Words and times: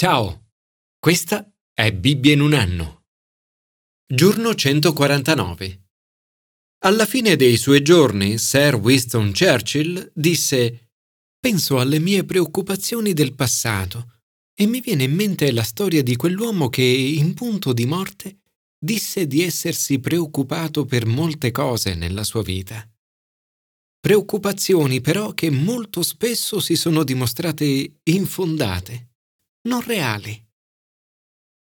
Ciao, 0.00 0.52
questa 1.00 1.52
è 1.74 1.92
Bibbia 1.92 2.32
in 2.32 2.40
un 2.40 2.52
anno. 2.52 3.06
Giorno 4.06 4.54
149. 4.54 5.88
Alla 6.84 7.04
fine 7.04 7.34
dei 7.34 7.56
suoi 7.56 7.82
giorni, 7.82 8.38
Sir 8.38 8.76
Winston 8.76 9.32
Churchill 9.32 10.12
disse 10.14 10.92
Penso 11.40 11.80
alle 11.80 11.98
mie 11.98 12.24
preoccupazioni 12.24 13.12
del 13.12 13.34
passato 13.34 14.20
e 14.54 14.66
mi 14.66 14.80
viene 14.80 15.02
in 15.02 15.14
mente 15.16 15.50
la 15.50 15.64
storia 15.64 16.04
di 16.04 16.14
quell'uomo 16.14 16.68
che, 16.68 16.82
in 16.84 17.34
punto 17.34 17.72
di 17.72 17.84
morte, 17.84 18.42
disse 18.78 19.26
di 19.26 19.42
essersi 19.42 19.98
preoccupato 19.98 20.84
per 20.84 21.06
molte 21.06 21.50
cose 21.50 21.96
nella 21.96 22.22
sua 22.22 22.44
vita. 22.44 22.88
Preoccupazioni 23.98 25.00
però 25.00 25.32
che 25.32 25.50
molto 25.50 26.04
spesso 26.04 26.60
si 26.60 26.76
sono 26.76 27.02
dimostrate 27.02 27.98
infondate, 28.04 29.07
non 29.68 29.82
reali. 29.82 30.46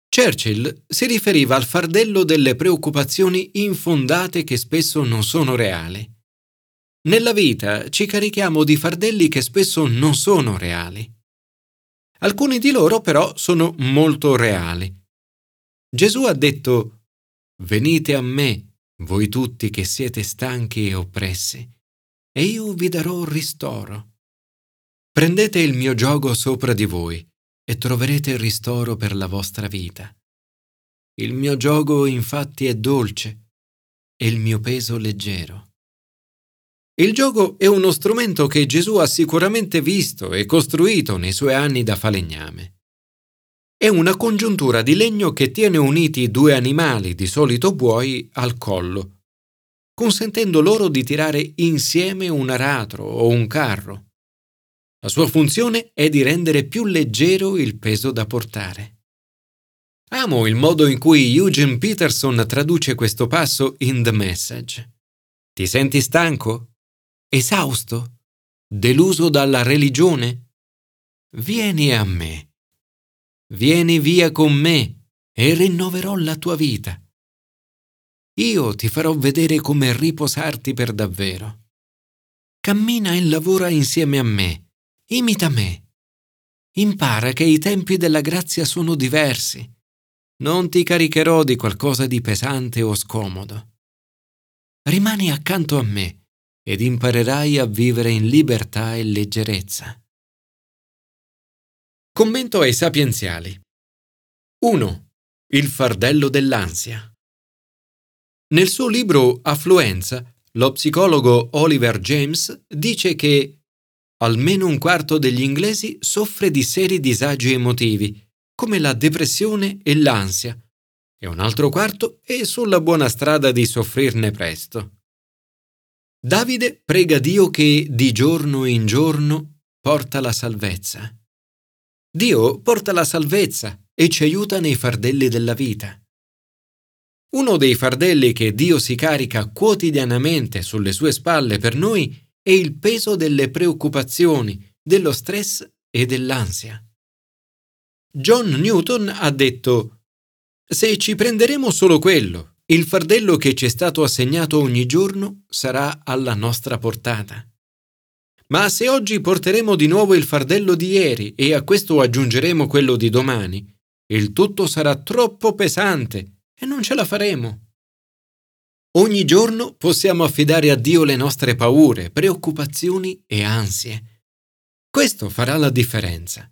Churchill 0.09 0.85
si 0.87 1.07
riferiva 1.07 1.57
al 1.57 1.65
fardello 1.65 2.25
delle 2.25 2.55
preoccupazioni 2.55 3.51
infondate 3.55 4.45
che 4.45 4.57
spesso 4.57 5.05
non 5.05 5.23
sono 5.23 5.55
reali. 5.55 6.09
Nella 7.09 7.33
vita 7.33 7.89
ci 7.91 8.07
carichiamo 8.07 8.65
di 8.65 8.77
fardelli 8.77 9.29
che 9.29 9.43
spesso 9.43 9.87
non 9.87 10.15
sono 10.15 10.57
reali. 10.57 11.13
Alcuni 12.21 12.59
di 12.59 12.71
loro 12.71 13.01
però 13.01 13.37
sono 13.37 13.75
molto 13.79 14.35
reali. 14.37 14.93
Gesù 15.91 16.25
ha 16.25 16.33
detto, 16.33 17.03
Venite 17.63 18.15
a 18.15 18.21
me, 18.21 18.77
voi 19.03 19.29
tutti 19.29 19.71
che 19.71 19.85
siete 19.85 20.23
stanchi 20.23 20.89
e 20.89 20.95
oppressi, 20.95 21.69
e 22.33 22.43
io 22.45 22.73
vi 22.73 22.89
darò 22.89 23.25
ristoro. 23.25 24.13
Prendete 25.11 25.59
il 25.59 25.75
mio 25.75 25.95
giogo 25.95 26.33
sopra 26.35 26.73
di 26.73 26.85
voi 26.85 27.29
e 27.69 27.77
troverete 27.77 28.31
il 28.31 28.39
ristoro 28.39 28.97
per 28.97 29.15
la 29.15 29.27
vostra 29.27 29.67
vita. 29.67 30.11
Il 31.21 31.35
mio 31.35 31.59
giogo 31.59 32.07
infatti 32.07 32.65
è 32.65 32.75
dolce 32.75 33.49
e 34.17 34.27
il 34.27 34.39
mio 34.39 34.59
peso 34.59 34.97
leggero. 34.97 35.73
Il 36.99 37.13
giogo 37.13 37.59
è 37.59 37.67
uno 37.67 37.91
strumento 37.91 38.47
che 38.47 38.65
Gesù 38.65 38.97
ha 38.97 39.07
sicuramente 39.07 39.83
visto 39.83 40.33
e 40.33 40.47
costruito 40.47 41.19
nei 41.19 41.33
suoi 41.33 41.53
anni 41.53 41.83
da 41.83 41.95
falegname. 41.95 42.79
È 43.77 43.89
una 43.89 44.17
congiuntura 44.17 44.81
di 44.81 44.95
legno 44.95 45.35
che 45.35 45.51
tiene 45.51 45.77
uniti 45.77 46.31
due 46.31 46.55
animali, 46.55 47.15
di 47.15 47.27
solito 47.27 47.75
buoi, 47.75 48.31
al 48.33 48.57
collo, 48.57 49.19
consentendo 49.93 50.63
loro 50.63 50.89
di 50.89 51.05
tirare 51.05 51.53
insieme 51.57 52.29
un 52.29 52.49
aratro 52.49 53.05
o 53.05 53.29
un 53.29 53.47
carro. 53.47 54.08
La 55.01 55.09
sua 55.09 55.29
funzione 55.29 55.93
è 55.93 56.09
di 56.09 56.23
rendere 56.23 56.65
più 56.65 56.85
leggero 56.85 57.57
il 57.57 57.79
peso 57.79 58.11
da 58.11 58.27
portare. 58.27 58.97
Amo 60.11 60.47
il 60.47 60.55
modo 60.55 60.87
in 60.87 60.99
cui 60.99 61.37
Eugene 61.37 61.79
Peterson 61.79 62.45
traduce 62.49 62.95
questo 62.95 63.27
passo 63.27 63.75
in 63.79 64.03
The 64.03 64.13
Message. 64.13 64.97
Ti 65.53 65.67
senti 65.67 66.01
stanco? 66.01 66.73
esausto, 67.29 68.21
deluso 68.67 69.29
dalla 69.29 69.63
religione? 69.63 70.53
Vieni 71.37 71.93
a 71.93 72.05
me. 72.05 72.55
Vieni 73.55 73.99
via 73.99 74.33
con 74.33 74.53
me 74.55 75.11
e 75.31 75.55
rinnoverò 75.55 76.17
la 76.17 76.37
tua 76.37 76.57
vita. 76.57 77.01
Io 78.41 78.75
ti 78.75 78.89
farò 78.89 79.15
vedere 79.15 79.61
come 79.61 79.97
riposarti 79.97 80.73
per 80.73 80.93
davvero. 80.93 81.67
Cammina 82.61 83.15
e 83.15 83.25
lavora 83.25 83.69
insieme 83.69 84.19
a 84.19 84.23
me, 84.23 84.68
imita 85.11 85.49
me. 85.49 85.87
Impara 86.77 87.33
che 87.33 87.45
i 87.45 87.59
tempi 87.59 87.97
della 87.97 88.21
grazia 88.21 88.65
sono 88.65 88.95
diversi. 88.95 89.69
Non 90.43 90.69
ti 90.69 90.83
caricherò 90.83 91.43
di 91.43 91.57
qualcosa 91.57 92.07
di 92.07 92.21
pesante 92.21 92.83
o 92.83 92.95
scomodo. 92.95 93.77
Rimani 94.89 95.31
accanto 95.31 95.79
a 95.79 95.83
me 95.83 96.27
ed 96.63 96.81
imparerai 96.81 97.59
a 97.59 97.65
vivere 97.65 98.11
in 98.11 98.27
libertà 98.27 98.95
e 98.95 99.03
leggerezza. 99.03 100.01
Commento 102.13 102.61
ai 102.61 102.73
sapienziali. 102.73 103.59
1. 104.65 105.09
Il 105.53 105.67
fardello 105.69 106.29
dell'ansia. 106.29 107.13
Nel 108.55 108.69
suo 108.69 108.89
libro 108.89 109.41
Affluenza, 109.43 110.25
lo 110.53 110.73
psicologo 110.73 111.51
Oliver 111.53 111.99
James 112.01 112.65
dice 112.67 113.15
che 113.15 113.58
almeno 114.19 114.67
un 114.67 114.79
quarto 114.79 115.19
degli 115.19 115.43
inglesi 115.43 115.97
soffre 116.01 116.51
di 116.51 116.63
seri 116.63 117.01
disagi 117.01 117.53
emotivi, 117.53 118.21
come 118.55 118.79
la 118.79 118.93
depressione 118.93 119.79
e 119.83 119.95
l'ansia, 119.97 120.59
e 121.21 121.27
un 121.27 121.41
altro 121.41 121.69
quarto 121.69 122.21
è 122.23 122.45
sulla 122.45 122.81
buona 122.81 123.09
strada 123.09 123.51
di 123.51 123.67
soffrirne 123.67 124.31
presto. 124.31 124.99
Davide 126.21 126.81
prega 126.85 127.19
Dio 127.19 127.51
che 127.51 127.87
di 127.89 128.13
giorno 128.13 128.65
in 128.65 128.87
giorno 128.87 129.61
porta 129.81 130.21
la 130.21 130.33
salvezza. 130.33 131.13
Dio 132.11 132.61
porta 132.61 132.93
la 132.93 133.05
salvezza 133.05 133.81
e 133.95 134.09
ci 134.09 134.25
aiuta 134.25 134.59
nei 134.61 134.75
fardelli 134.75 135.29
della 135.29 135.55
vita. 135.55 136.01
Uno 137.31 137.57
dei 137.57 137.75
fardelli 137.75 138.33
che 138.33 138.55
Dio 138.55 138.79
si 138.79 138.95
carica 138.95 139.49
quotidianamente 139.51 140.63
sulle 140.63 140.93
sue 140.93 141.13
spalle 141.13 141.59
per 141.59 141.75
noi 141.77 142.28
è 142.49 142.53
il 142.53 142.79
peso 142.79 143.15
delle 143.15 143.51
preoccupazioni, 143.51 144.59
dello 144.83 145.13
stress 145.13 145.69
e 145.91 146.07
dell'ansia. 146.07 146.83
John 148.11 148.49
Newton 148.49 149.13
ha 149.15 149.31
detto 149.31 150.05
Se 150.65 150.97
ci 150.97 151.15
prenderemo 151.15 151.71
solo 151.71 151.99
quello 151.99 152.55
il 152.65 152.85
fardello 152.85 153.37
che 153.37 153.55
ci 153.55 153.67
è 153.67 153.69
stato 153.69 154.03
assegnato 154.03 154.61
ogni 154.61 154.87
giorno 154.87 155.43
sarà 155.47 156.01
alla 156.05 156.33
nostra 156.35 156.79
portata. 156.79 157.47
Ma 158.47 158.71
se 158.71 158.89
oggi 158.89 159.21
porteremo 159.21 159.77
di 159.77 159.87
nuovo 159.87 160.15
il 160.15 160.25
fardello 160.25 160.75
di 160.75 160.87
ieri 160.93 161.35
e 161.35 161.53
a 161.53 161.61
questo 161.61 162.01
aggiungeremo 162.01 162.67
quello 162.67 162.97
di 162.97 163.11
domani, 163.11 163.71
il 164.07 164.33
tutto 164.33 164.67
sarà 164.67 164.97
troppo 164.97 165.55
pesante 165.55 166.45
e 166.59 166.65
non 166.65 166.83
ce 166.83 166.95
la 166.95 167.05
faremo. 167.05 167.68
Ogni 168.97 169.25
giorno 169.25 169.75
possiamo 169.75 170.25
affidare 170.25 170.71
a 170.71 170.75
Dio 170.75 171.05
le 171.05 171.15
nostre 171.15 171.55
paure, 171.55 172.11
preoccupazioni 172.11 173.23
e 173.27 173.45
ansie. 173.45 174.25
Questo 174.89 175.29
farà 175.29 175.57
la 175.57 175.71
differenza. 175.71 176.51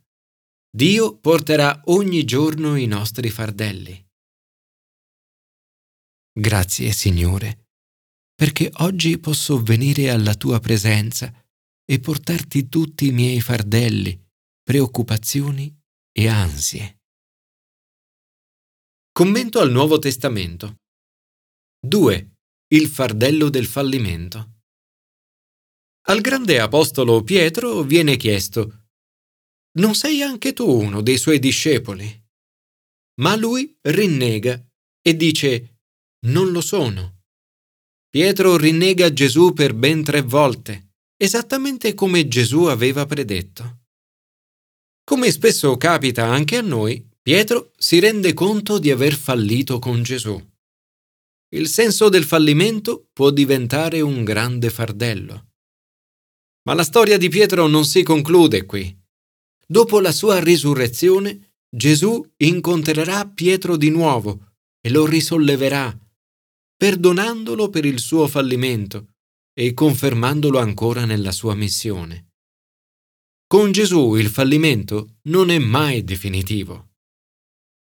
Dio 0.70 1.16
porterà 1.16 1.80
ogni 1.86 2.24
giorno 2.24 2.76
i 2.76 2.86
nostri 2.86 3.30
fardelli. 3.30 4.04
Grazie, 6.38 6.92
Signore, 6.92 7.70
perché 8.34 8.70
oggi 8.80 9.18
posso 9.18 9.62
venire 9.62 10.10
alla 10.10 10.34
tua 10.34 10.60
presenza 10.60 11.32
e 11.82 11.98
portarti 11.98 12.68
tutti 12.68 13.06
i 13.06 13.12
miei 13.12 13.40
fardelli, 13.40 14.22
preoccupazioni 14.62 15.74
e 16.12 16.28
ansie. 16.28 17.00
Commento 19.10 19.60
al 19.60 19.70
Nuovo 19.70 19.98
Testamento. 19.98 20.80
2. 21.80 22.30
Il 22.68 22.88
fardello 22.88 23.48
del 23.48 23.66
fallimento. 23.66 24.62
Al 26.08 26.20
grande 26.20 26.58
apostolo 26.58 27.22
Pietro 27.22 27.82
viene 27.82 28.16
chiesto 28.16 28.88
Non 29.78 29.94
sei 29.94 30.22
anche 30.22 30.52
tu 30.52 30.68
uno 30.68 31.00
dei 31.00 31.16
suoi 31.16 31.38
discepoli? 31.38 32.24
Ma 33.20 33.36
lui 33.36 33.76
rinnega 33.82 34.64
e 35.00 35.16
dice 35.16 35.80
non 36.26 36.50
lo 36.50 36.60
sono. 36.60 37.22
Pietro 38.08 38.56
rinnega 38.56 39.12
Gesù 39.12 39.52
per 39.52 39.74
ben 39.74 40.02
tre 40.02 40.22
volte, 40.22 40.94
esattamente 41.16 41.94
come 41.94 42.26
Gesù 42.26 42.64
aveva 42.64 43.06
predetto. 43.06 43.84
Come 45.04 45.30
spesso 45.30 45.76
capita 45.76 46.26
anche 46.26 46.56
a 46.56 46.62
noi, 46.62 47.08
Pietro 47.22 47.72
si 47.76 48.00
rende 48.00 48.34
conto 48.34 48.78
di 48.78 48.90
aver 48.90 49.14
fallito 49.14 49.78
con 49.78 50.02
Gesù. 50.02 50.54
Il 51.54 51.68
senso 51.68 52.08
del 52.08 52.24
fallimento 52.24 53.08
può 53.12 53.30
diventare 53.30 54.00
un 54.00 54.24
grande 54.24 54.70
fardello. 54.70 55.52
Ma 56.64 56.74
la 56.74 56.82
storia 56.82 57.18
di 57.18 57.28
Pietro 57.28 57.66
non 57.66 57.84
si 57.84 58.02
conclude 58.02 58.66
qui. 58.66 58.96
Dopo 59.66 60.00
la 60.00 60.12
sua 60.12 60.40
risurrezione, 60.40 61.54
Gesù 61.68 62.24
incontrerà 62.38 63.26
Pietro 63.28 63.76
di 63.76 63.90
nuovo 63.90 64.54
e 64.80 64.90
lo 64.90 65.06
risolleverà 65.06 65.96
perdonandolo 66.76 67.70
per 67.70 67.86
il 67.86 67.98
suo 67.98 68.26
fallimento 68.28 69.14
e 69.54 69.72
confermandolo 69.72 70.58
ancora 70.58 71.06
nella 71.06 71.32
sua 71.32 71.54
missione. 71.54 72.32
Con 73.46 73.72
Gesù 73.72 74.16
il 74.16 74.28
fallimento 74.28 75.16
non 75.28 75.50
è 75.50 75.58
mai 75.58 76.04
definitivo. 76.04 76.90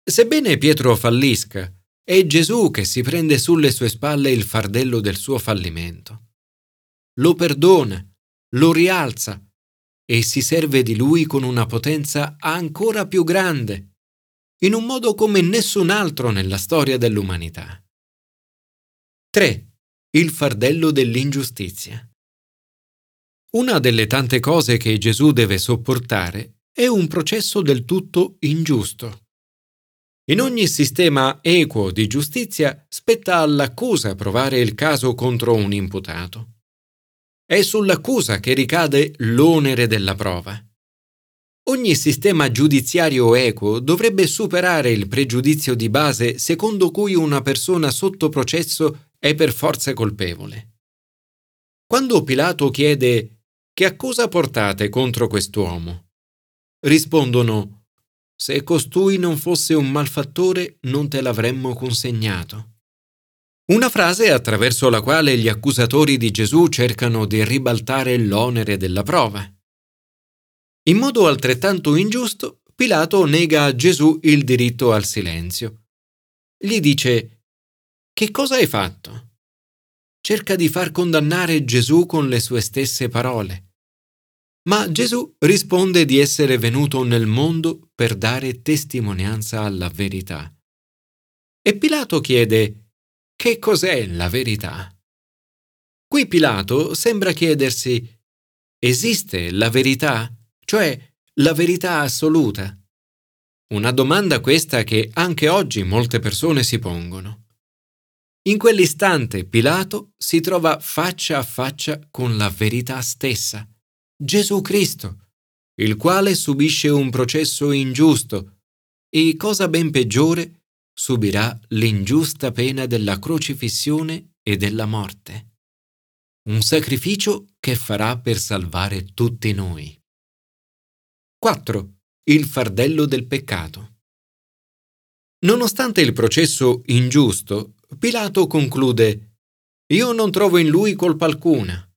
Sebbene 0.03 0.57
Pietro 0.57 0.95
fallisca, 0.95 1.71
è 2.11 2.25
Gesù 2.25 2.71
che 2.71 2.83
si 2.83 3.01
prende 3.03 3.37
sulle 3.37 3.71
sue 3.71 3.87
spalle 3.87 4.31
il 4.31 4.43
fardello 4.43 4.99
del 4.99 5.15
suo 5.15 5.37
fallimento. 5.39 6.31
Lo 7.21 7.35
perdona, 7.35 8.05
lo 8.55 8.73
rialza 8.73 9.41
e 10.03 10.21
si 10.21 10.41
serve 10.41 10.83
di 10.83 10.97
lui 10.97 11.23
con 11.23 11.43
una 11.43 11.65
potenza 11.65 12.35
ancora 12.37 13.07
più 13.07 13.23
grande, 13.23 13.93
in 14.63 14.73
un 14.73 14.85
modo 14.85 15.15
come 15.15 15.39
nessun 15.39 15.89
altro 15.89 16.31
nella 16.31 16.57
storia 16.57 16.97
dell'umanità. 16.97 17.81
3. 19.29 19.69
Il 20.09 20.31
fardello 20.31 20.91
dell'ingiustizia. 20.91 22.05
Una 23.51 23.79
delle 23.79 24.07
tante 24.07 24.41
cose 24.41 24.75
che 24.75 24.97
Gesù 24.97 25.31
deve 25.31 25.57
sopportare 25.57 26.57
è 26.73 26.87
un 26.87 27.07
processo 27.07 27.61
del 27.61 27.85
tutto 27.85 28.35
ingiusto. 28.39 29.27
In 30.25 30.39
ogni 30.39 30.67
sistema 30.67 31.39
equo 31.41 31.91
di 31.91 32.05
giustizia 32.05 32.85
spetta 32.87 33.37
all'accusa 33.37 34.13
provare 34.13 34.59
il 34.59 34.75
caso 34.75 35.15
contro 35.15 35.55
un 35.55 35.73
imputato. 35.73 36.59
È 37.43 37.59
sull'accusa 37.63 38.39
che 38.39 38.53
ricade 38.53 39.13
l'onere 39.17 39.87
della 39.87 40.13
prova. 40.13 40.63
Ogni 41.69 41.95
sistema 41.95 42.51
giudiziario 42.51 43.33
equo 43.33 43.79
dovrebbe 43.79 44.27
superare 44.27 44.91
il 44.91 45.07
pregiudizio 45.07 45.73
di 45.73 45.89
base 45.89 46.37
secondo 46.37 46.91
cui 46.91 47.15
una 47.15 47.41
persona 47.41 47.89
sotto 47.89 48.29
processo 48.29 49.09
è 49.17 49.33
per 49.33 49.51
forza 49.51 49.93
colpevole. 49.93 50.75
Quando 51.87 52.23
Pilato 52.23 52.69
chiede 52.69 53.41
che 53.73 53.85
accusa 53.85 54.27
portate 54.27 54.87
contro 54.89 55.27
quest'uomo? 55.27 56.09
Rispondono 56.85 57.80
Se 58.41 58.63
costui 58.63 59.19
non 59.19 59.37
fosse 59.37 59.75
un 59.75 59.91
malfattore 59.91 60.79
non 60.87 61.07
te 61.07 61.21
l'avremmo 61.21 61.75
consegnato. 61.75 62.77
Una 63.71 63.87
frase 63.87 64.31
attraverso 64.31 64.89
la 64.89 64.99
quale 64.99 65.37
gli 65.37 65.47
accusatori 65.47 66.17
di 66.17 66.31
Gesù 66.31 66.65
cercano 66.69 67.27
di 67.27 67.45
ribaltare 67.45 68.17
l'onere 68.17 68.77
della 68.77 69.03
prova. 69.03 69.47
In 70.89 70.97
modo 70.97 71.27
altrettanto 71.27 71.95
ingiusto, 71.95 72.63
Pilato 72.73 73.25
nega 73.25 73.65
a 73.65 73.75
Gesù 73.75 74.17
il 74.23 74.43
diritto 74.43 74.91
al 74.91 75.05
silenzio. 75.05 75.83
Gli 76.57 76.79
dice 76.79 77.43
Che 78.11 78.31
cosa 78.31 78.55
hai 78.55 78.65
fatto? 78.65 79.35
Cerca 80.19 80.55
di 80.55 80.67
far 80.67 80.89
condannare 80.89 81.63
Gesù 81.63 82.07
con 82.07 82.27
le 82.27 82.39
sue 82.39 82.61
stesse 82.61 83.07
parole. 83.07 83.70
Ma 84.63 84.91
Gesù 84.91 85.35
risponde 85.39 86.05
di 86.05 86.19
essere 86.19 86.59
venuto 86.59 87.03
nel 87.03 87.25
mondo 87.25 87.89
per 87.95 88.15
dare 88.15 88.61
testimonianza 88.61 89.61
alla 89.61 89.89
verità. 89.89 90.53
E 91.63 91.77
Pilato 91.77 92.19
chiede, 92.19 92.89
che 93.35 93.57
cos'è 93.57 94.05
la 94.05 94.29
verità? 94.29 94.95
Qui 96.07 96.27
Pilato 96.27 96.93
sembra 96.93 97.31
chiedersi, 97.31 98.07
esiste 98.77 99.51
la 99.51 99.69
verità, 99.69 100.31
cioè 100.63 101.11
la 101.39 101.53
verità 101.53 102.01
assoluta? 102.01 102.77
Una 103.73 103.91
domanda 103.91 104.41
questa 104.41 104.83
che 104.83 105.09
anche 105.13 105.49
oggi 105.49 105.81
molte 105.81 106.19
persone 106.19 106.63
si 106.63 106.77
pongono. 106.77 107.45
In 108.49 108.57
quell'istante 108.59 109.45
Pilato 109.45 110.11
si 110.17 110.39
trova 110.39 110.79
faccia 110.79 111.39
a 111.39 111.43
faccia 111.43 111.99
con 112.11 112.37
la 112.37 112.49
verità 112.49 113.01
stessa 113.01 113.70
Gesù 114.23 114.61
Cristo, 114.61 115.29
il 115.79 115.95
quale 115.95 116.35
subisce 116.35 116.89
un 116.89 117.09
processo 117.09 117.71
ingiusto 117.71 118.59
e, 119.09 119.35
cosa 119.35 119.67
ben 119.67 119.89
peggiore, 119.89 120.65
subirà 120.93 121.59
l'ingiusta 121.69 122.51
pena 122.51 122.85
della 122.85 123.17
crocifissione 123.17 124.33
e 124.43 124.57
della 124.57 124.85
morte. 124.85 125.55
Un 126.49 126.61
sacrificio 126.61 127.47
che 127.59 127.75
farà 127.75 128.19
per 128.19 128.37
salvare 128.37 129.05
tutti 129.15 129.53
noi. 129.53 129.99
4. 131.39 131.93
Il 132.25 132.45
fardello 132.45 133.05
del 133.05 133.25
peccato. 133.25 134.01
Nonostante 135.45 136.01
il 136.01 136.13
processo 136.13 136.83
ingiusto, 136.85 137.73
Pilato 137.97 138.45
conclude 138.45 139.37
Io 139.93 140.11
non 140.11 140.29
trovo 140.29 140.59
in 140.59 140.67
lui 140.67 140.93
colpa 140.93 141.25
alcuna. 141.25 141.90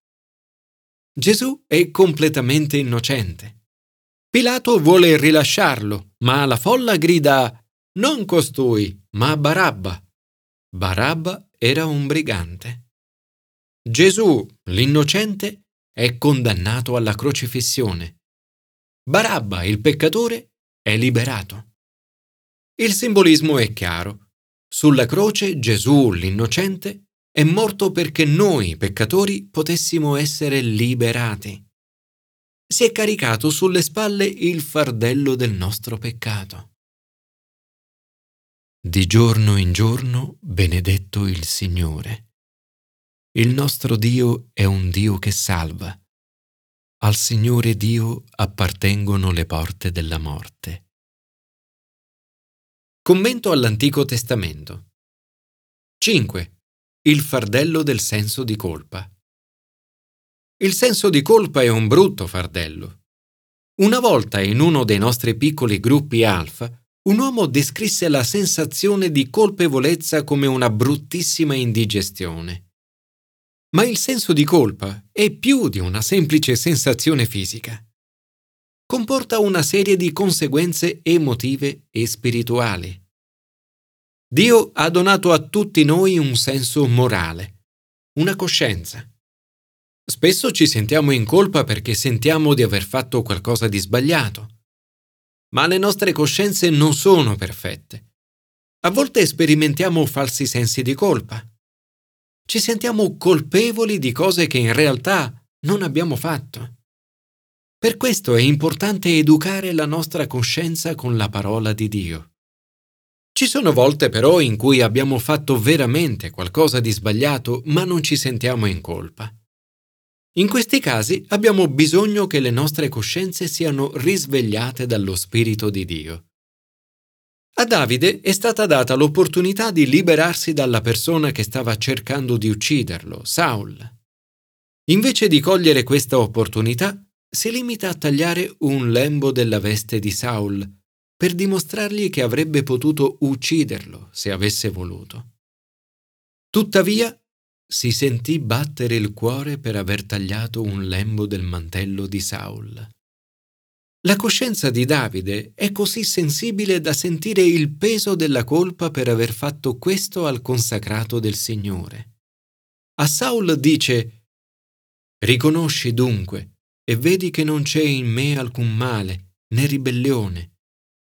Gesù 1.16 1.64
è 1.68 1.92
completamente 1.92 2.76
innocente. 2.76 3.66
Pilato 4.28 4.80
vuole 4.80 5.16
rilasciarlo, 5.16 6.14
ma 6.24 6.44
la 6.44 6.56
folla 6.56 6.96
grida 6.96 7.64
non 8.00 8.24
costui, 8.24 9.00
ma 9.10 9.36
Barabba. 9.36 10.04
Barabba 10.74 11.48
era 11.56 11.86
un 11.86 12.08
brigante. 12.08 12.88
Gesù, 13.80 14.44
l'innocente, 14.70 15.66
è 15.92 16.18
condannato 16.18 16.96
alla 16.96 17.14
crocifissione. 17.14 18.22
Barabba, 19.08 19.62
il 19.62 19.80
peccatore, 19.80 20.54
è 20.82 20.96
liberato. 20.96 21.74
Il 22.74 22.92
simbolismo 22.92 23.58
è 23.58 23.72
chiaro. 23.72 24.30
Sulla 24.66 25.06
croce 25.06 25.60
Gesù, 25.60 26.10
l'innocente, 26.10 27.03
è 27.36 27.42
morto 27.42 27.90
perché 27.90 28.24
noi, 28.24 28.76
peccatori, 28.76 29.48
potessimo 29.48 30.14
essere 30.14 30.60
liberati. 30.60 31.60
Si 32.64 32.84
è 32.84 32.92
caricato 32.92 33.50
sulle 33.50 33.82
spalle 33.82 34.24
il 34.24 34.60
fardello 34.60 35.34
del 35.34 35.52
nostro 35.52 35.98
peccato. 35.98 36.74
Di 38.80 39.04
giorno 39.06 39.56
in 39.56 39.72
giorno 39.72 40.36
benedetto 40.40 41.26
il 41.26 41.42
Signore. 41.42 42.34
Il 43.32 43.52
nostro 43.52 43.96
Dio 43.96 44.50
è 44.52 44.62
un 44.62 44.90
Dio 44.90 45.18
che 45.18 45.32
salva. 45.32 45.92
Al 46.98 47.16
Signore 47.16 47.74
Dio 47.74 48.22
appartengono 48.36 49.32
le 49.32 49.44
porte 49.44 49.90
della 49.90 50.18
morte. 50.18 50.90
Commento 53.02 53.50
all'Antico 53.50 54.04
Testamento. 54.04 54.90
5. 55.98 56.52
Il 57.06 57.20
fardello 57.20 57.82
del 57.82 58.00
senso 58.00 58.44
di 58.44 58.56
colpa. 58.56 59.06
Il 60.62 60.72
senso 60.72 61.10
di 61.10 61.20
colpa 61.20 61.60
è 61.60 61.68
un 61.68 61.86
brutto 61.86 62.26
fardello. 62.26 63.02
Una 63.82 64.00
volta 64.00 64.40
in 64.40 64.58
uno 64.58 64.84
dei 64.84 64.96
nostri 64.96 65.36
piccoli 65.36 65.80
gruppi 65.80 66.24
alfa, 66.24 66.66
un 67.10 67.18
uomo 67.18 67.44
descrisse 67.44 68.08
la 68.08 68.24
sensazione 68.24 69.10
di 69.10 69.28
colpevolezza 69.28 70.24
come 70.24 70.46
una 70.46 70.70
bruttissima 70.70 71.54
indigestione. 71.54 72.70
Ma 73.76 73.84
il 73.84 73.98
senso 73.98 74.32
di 74.32 74.44
colpa 74.44 75.04
è 75.12 75.30
più 75.30 75.68
di 75.68 75.80
una 75.80 76.00
semplice 76.00 76.56
sensazione 76.56 77.26
fisica. 77.26 77.86
Comporta 78.86 79.40
una 79.40 79.62
serie 79.62 79.98
di 79.98 80.10
conseguenze 80.10 81.00
emotive 81.02 81.84
e 81.90 82.06
spirituali. 82.06 83.03
Dio 84.26 84.70
ha 84.72 84.90
donato 84.90 85.32
a 85.32 85.38
tutti 85.38 85.84
noi 85.84 86.18
un 86.18 86.34
senso 86.36 86.86
morale, 86.88 87.62
una 88.18 88.34
coscienza. 88.36 89.08
Spesso 90.04 90.50
ci 90.50 90.66
sentiamo 90.66 91.12
in 91.12 91.24
colpa 91.24 91.64
perché 91.64 91.94
sentiamo 91.94 92.52
di 92.54 92.62
aver 92.62 92.84
fatto 92.84 93.22
qualcosa 93.22 93.68
di 93.68 93.78
sbagliato. 93.78 94.48
Ma 95.54 95.66
le 95.66 95.78
nostre 95.78 96.12
coscienze 96.12 96.68
non 96.68 96.94
sono 96.94 97.36
perfette. 97.36 98.12
A 98.84 98.90
volte 98.90 99.24
sperimentiamo 99.24 100.04
falsi 100.04 100.46
sensi 100.46 100.82
di 100.82 100.94
colpa. 100.94 101.42
Ci 102.46 102.60
sentiamo 102.60 103.16
colpevoli 103.16 103.98
di 103.98 104.12
cose 104.12 104.46
che 104.46 104.58
in 104.58 104.74
realtà 104.74 105.32
non 105.60 105.82
abbiamo 105.82 106.16
fatto. 106.16 106.74
Per 107.78 107.96
questo 107.96 108.34
è 108.34 108.40
importante 108.40 109.16
educare 109.16 109.72
la 109.72 109.86
nostra 109.86 110.26
coscienza 110.26 110.94
con 110.94 111.16
la 111.16 111.28
parola 111.28 111.72
di 111.72 111.88
Dio. 111.88 112.33
Ci 113.36 113.46
sono 113.48 113.72
volte 113.72 114.10
però 114.10 114.38
in 114.38 114.56
cui 114.56 114.80
abbiamo 114.80 115.18
fatto 115.18 115.58
veramente 115.58 116.30
qualcosa 116.30 116.78
di 116.78 116.92
sbagliato 116.92 117.62
ma 117.64 117.82
non 117.82 118.00
ci 118.00 118.14
sentiamo 118.14 118.66
in 118.66 118.80
colpa. 118.80 119.28
In 120.34 120.48
questi 120.48 120.78
casi 120.78 121.24
abbiamo 121.30 121.66
bisogno 121.66 122.28
che 122.28 122.38
le 122.38 122.52
nostre 122.52 122.88
coscienze 122.88 123.48
siano 123.48 123.90
risvegliate 123.96 124.86
dallo 124.86 125.16
Spirito 125.16 125.68
di 125.68 125.84
Dio. 125.84 126.26
A 127.54 127.64
Davide 127.64 128.20
è 128.20 128.30
stata 128.30 128.66
data 128.66 128.94
l'opportunità 128.94 129.72
di 129.72 129.88
liberarsi 129.88 130.52
dalla 130.52 130.80
persona 130.80 131.32
che 131.32 131.42
stava 131.42 131.76
cercando 131.76 132.36
di 132.36 132.48
ucciderlo, 132.48 133.24
Saul. 133.24 133.76
Invece 134.90 135.26
di 135.26 135.40
cogliere 135.40 135.82
questa 135.82 136.20
opportunità, 136.20 136.96
si 137.28 137.50
limita 137.50 137.88
a 137.88 137.94
tagliare 137.94 138.54
un 138.58 138.92
lembo 138.92 139.32
della 139.32 139.58
veste 139.58 139.98
di 139.98 140.12
Saul, 140.12 140.83
per 141.16 141.34
dimostrargli 141.34 142.10
che 142.10 142.22
avrebbe 142.22 142.62
potuto 142.62 143.16
ucciderlo 143.20 144.08
se 144.12 144.30
avesse 144.30 144.68
voluto. 144.68 145.32
Tuttavia, 146.50 147.16
si 147.66 147.90
sentì 147.90 148.38
battere 148.38 148.94
il 148.96 149.12
cuore 149.12 149.58
per 149.58 149.76
aver 149.76 150.04
tagliato 150.04 150.62
un 150.62 150.86
lembo 150.86 151.26
del 151.26 151.42
mantello 151.42 152.06
di 152.06 152.20
Saul. 152.20 152.88
La 154.06 154.16
coscienza 154.16 154.68
di 154.68 154.84
Davide 154.84 155.52
è 155.54 155.72
così 155.72 156.04
sensibile 156.04 156.80
da 156.80 156.92
sentire 156.92 157.42
il 157.42 157.74
peso 157.74 158.14
della 158.14 158.44
colpa 158.44 158.90
per 158.90 159.08
aver 159.08 159.32
fatto 159.32 159.78
questo 159.78 160.26
al 160.26 160.42
consacrato 160.42 161.18
del 161.18 161.34
Signore. 161.34 162.18
A 163.00 163.06
Saul 163.06 163.58
dice 163.58 164.26
Riconosci 165.24 165.94
dunque 165.94 166.58
e 166.84 166.96
vedi 166.96 167.30
che 167.30 167.44
non 167.44 167.62
c'è 167.62 167.82
in 167.82 168.06
me 168.06 168.38
alcun 168.38 168.76
male, 168.76 169.36
né 169.54 169.66
ribellione, 169.66 170.53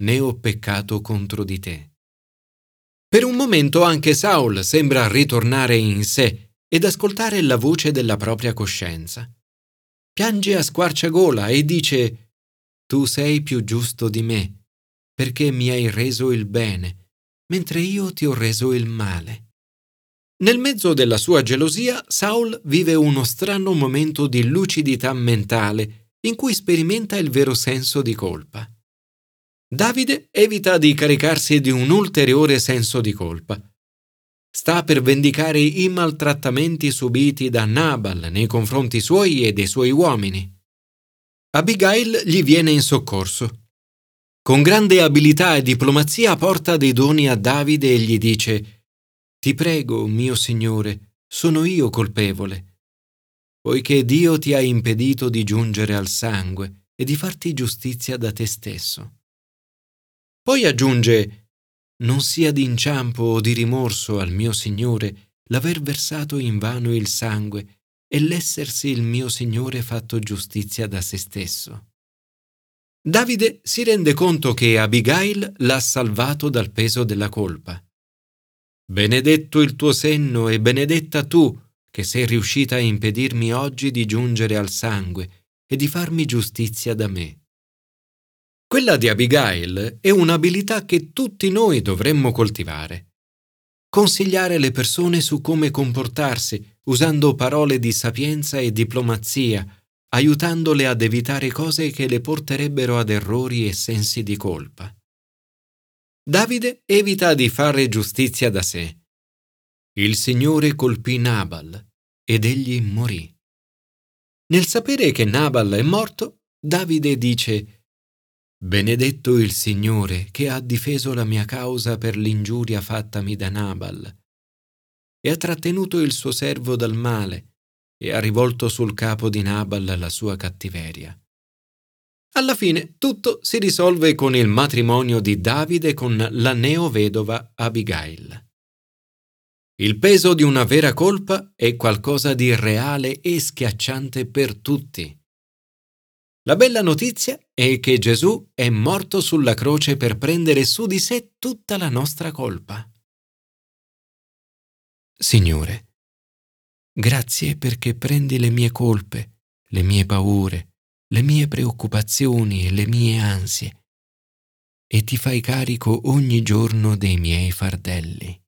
né 0.04 0.20
ho 0.20 0.38
peccato 0.38 1.02
contro 1.02 1.44
di 1.44 1.60
te. 1.60 1.92
Per 3.08 3.24
un 3.24 3.36
momento 3.36 3.84
anche 3.84 4.14
Saul 4.14 4.64
sembra 4.64 5.08
ritornare 5.08 5.78
in 5.78 6.04
sé 6.04 6.54
ed 6.68 6.84
ascoltare 6.84 7.42
la 7.42 7.56
voce 7.56 7.92
della 7.92 8.18
propria 8.18 8.54
coscienza. 8.54 9.32
Piange 10.12 10.56
a 10.56 10.62
squarciagola 10.62 11.48
e 11.48 11.64
dice 11.64 12.32
Tu 12.86 13.06
sei 13.06 13.42
più 13.42 13.64
giusto 13.64 14.10
di 14.10 14.22
me, 14.22 14.66
perché 15.14 15.52
mi 15.52 15.70
hai 15.70 15.90
reso 15.90 16.32
il 16.32 16.46
bene, 16.46 17.12
mentre 17.54 17.80
io 17.80 18.12
ti 18.12 18.26
ho 18.26 18.34
reso 18.34 18.74
il 18.74 18.86
male. 18.86 19.44
Nel 20.44 20.58
mezzo 20.58 20.94
della 20.94 21.18
sua 21.18 21.42
gelosia, 21.42 22.04
Saul 22.08 22.60
vive 22.66 22.94
uno 22.96 23.24
strano 23.24 23.74
momento 23.74 24.28
di 24.28 24.44
lucidità 24.44 25.14
mentale 25.14 26.10
in 26.26 26.36
cui 26.36 26.54
sperimenta 26.54 27.16
il 27.18 27.30
vero 27.30 27.54
senso 27.54 28.02
di 28.02 28.14
colpa. 28.14 28.70
Davide 29.76 30.30
evita 30.32 30.78
di 30.78 30.94
caricarsi 30.94 31.60
di 31.60 31.70
un 31.70 31.90
ulteriore 31.90 32.60
senso 32.60 33.02
di 33.02 33.12
colpa. 33.12 33.60
Sta 34.50 34.86
per 34.86 35.02
vendicare 35.02 35.60
i 35.60 35.90
maltrattamenti 35.90 36.90
subiti 36.92 37.50
da 37.50 37.66
Nabal 37.66 38.30
nei 38.32 38.48
confronti 38.48 39.02
suoi 39.02 39.44
e 39.44 39.52
dei 39.52 39.68
suoi 39.68 39.92
uomini. 39.92 40.50
Abigail 41.58 42.24
gli 42.26 42.42
viene 42.42 42.72
in 42.72 42.82
soccorso. 42.82 43.68
Con 44.42 44.62
grande 44.62 45.02
abilità 45.02 45.58
e 45.58 45.62
diplomazia 45.62 46.38
porta 46.38 46.78
dei 46.78 46.94
doni 46.94 47.28
a 47.28 47.36
Davide 47.36 47.94
e 47.94 48.00
gli 48.00 48.18
dice 48.18 48.84
ti 49.46 49.54
prego, 49.54 50.08
mio 50.08 50.36
Signore, 50.36 51.18
sono 51.28 51.66
io 51.66 51.90
colpevole, 51.90 52.80
poiché 53.60 54.06
Dio 54.06 54.40
ti 54.40 54.54
ha 54.54 54.60
impedito 54.60 55.30
di 55.30 55.44
giungere 55.44 55.96
al 55.96 56.08
sangue 56.08 56.88
e 56.96 57.04
di 57.04 57.16
farti 57.16 57.54
giustizia 57.54 58.18
da 58.18 58.32
te 58.32 58.46
stesso. 58.46 59.25
Poi 60.46 60.64
aggiunge, 60.64 61.48
non 62.04 62.22
sia 62.22 62.52
di 62.52 62.62
inciampo 62.62 63.24
o 63.24 63.42
di 63.42 63.54
rimorso 63.54 64.20
al 64.20 64.32
mio 64.32 64.52
Signore 64.52 65.40
l'aver 65.46 65.82
versato 65.82 66.38
in 66.38 66.60
vano 66.60 66.94
il 66.94 67.08
sangue 67.08 67.80
e 68.08 68.20
l'essersi 68.20 68.90
il 68.90 69.02
mio 69.02 69.28
Signore 69.28 69.82
fatto 69.82 70.20
giustizia 70.20 70.86
da 70.86 71.02
se 71.02 71.18
stesso. 71.18 71.94
Davide 73.02 73.60
si 73.64 73.84
rende 73.84 74.14
conto 74.14 74.54
che 74.54 74.78
Abigail 74.78 75.52
l'ha 75.58 75.80
salvato 75.80 76.50
dal 76.50 76.70
peso 76.70 77.04
della 77.04 77.30
colpa. 77.30 77.84
Benedetto 78.86 79.62
il 79.62 79.76
tuo 79.76 79.94
senno 79.94 80.50
e 80.50 80.62
benedetta 80.62 81.24
tu 81.24 81.60
che 81.90 82.04
sei 82.04 82.28
riuscita 82.28 82.76
a 82.76 82.80
impedirmi 82.80 83.52
oggi 83.52 83.90
di 83.90 84.06
giungere 84.06 84.58
al 84.58 84.70
sangue 84.70 85.46
e 85.66 85.76
di 85.76 85.88
farmi 85.88 86.26
giustizia 86.26 86.94
da 86.94 87.08
me. 87.08 87.45
Quella 88.76 88.98
di 88.98 89.08
Abigail 89.08 90.00
è 90.02 90.10
un'abilità 90.10 90.84
che 90.84 91.14
tutti 91.14 91.50
noi 91.50 91.82
dovremmo 91.82 92.34
coltivare. 92.34 93.14
Consigliare 93.88 94.58
le 94.58 94.72
persone 94.72 95.22
su 95.22 95.40
come 95.40 95.72
comportarsi 95.72 96.62
usando 96.88 97.36
parole 97.36 97.80
di 97.80 97.94
sapienza 97.94 98.60
e 98.60 98.74
diplomazia, 98.74 99.66
aiutandole 100.10 100.88
ad 100.88 101.02
evitare 101.02 101.54
cose 101.54 101.90
che 101.92 102.06
le 102.10 102.20
porterebbero 102.20 103.00
ad 103.00 103.10
errori 103.12 103.66
e 103.66 103.72
sensi 103.72 104.24
di 104.24 104.36
colpa. 104.36 104.94
Davide 106.22 106.82
evita 106.86 107.34
di 107.34 107.48
fare 107.48 107.88
giustizia 107.88 108.50
da 108.50 108.62
sé. 108.62 108.98
Il 109.94 110.18
Signore 110.18 110.76
colpì 110.76 111.18
Nabal 111.18 111.82
ed 112.26 112.44
egli 112.44 112.82
morì. 112.82 113.34
Nel 114.48 114.66
sapere 114.66 115.14
che 115.14 115.24
Nabal 115.24 115.72
è 115.72 115.82
morto, 115.82 116.42
Davide 116.60 117.18
dice 117.18 117.75
Benedetto 118.66 119.38
il 119.38 119.52
Signore 119.52 120.30
che 120.32 120.50
ha 120.50 120.60
difeso 120.60 121.14
la 121.14 121.24
mia 121.24 121.46
causa 121.46 122.00
per 122.00 122.18
l'ingiuria 122.18 122.82
fattami 122.82 123.36
da 123.36 123.48
Nabal 123.50 124.18
e 125.22 125.30
ha 125.30 125.38
trattenuto 125.38 126.00
il 126.00 126.12
suo 126.12 126.32
servo 126.32 126.76
dal 126.76 126.96
male 126.96 127.58
e 127.96 128.12
ha 128.12 128.20
rivolto 128.20 128.68
sul 128.68 128.96
capo 128.96 129.30
di 129.30 129.44
Nabal 129.44 129.96
la 130.00 130.10
sua 130.10 130.36
cattiveria. 130.36 131.16
Alla 132.38 132.56
fine 132.56 132.96
tutto 132.98 133.38
si 133.44 133.60
risolve 133.60 134.16
con 134.16 134.36
il 134.36 134.48
matrimonio 134.48 135.20
di 135.20 135.40
Davide 135.40 135.94
con 135.94 136.18
la 136.18 136.54
neovedova 136.54 137.52
Abigail. 137.54 138.50
Il 139.76 140.00
peso 140.00 140.34
di 140.34 140.42
una 140.42 140.64
vera 140.64 140.94
colpa 140.94 141.54
è 141.56 141.76
qualcosa 141.76 142.34
di 142.34 142.56
reale 142.56 143.22
e 143.22 143.40
schiacciante 143.40 144.26
per 144.26 144.56
tutti. 144.56 145.16
La 146.48 146.56
bella 146.56 146.84
notizia 146.84 147.40
è 147.56 147.80
che 147.80 147.98
Gesù 147.98 148.52
è 148.54 148.70
morto 148.70 149.20
sulla 149.20 149.56
croce 149.56 149.98
per 149.98 150.20
prendere 150.20 150.64
su 150.64 150.86
di 150.86 151.00
sé 151.00 151.34
tutta 151.40 151.76
la 151.76 151.90
nostra 151.90 152.32
colpa. 152.32 152.88
Signore, 155.18 155.94
grazie 156.94 157.58
perché 157.58 157.96
prendi 157.96 158.38
le 158.38 158.52
mie 158.52 158.70
colpe, 158.70 159.40
le 159.70 159.82
mie 159.82 160.06
paure, 160.06 160.74
le 161.08 161.24
mie 161.24 161.48
preoccupazioni 161.48 162.68
e 162.68 162.72
le 162.72 162.86
mie 162.86 163.20
ansie 163.20 163.86
e 164.86 165.04
ti 165.04 165.18
fai 165.18 165.42
carico 165.42 166.10
ogni 166.10 166.44
giorno 166.44 166.96
dei 166.96 167.18
miei 167.18 167.52
fardelli. 167.52 168.45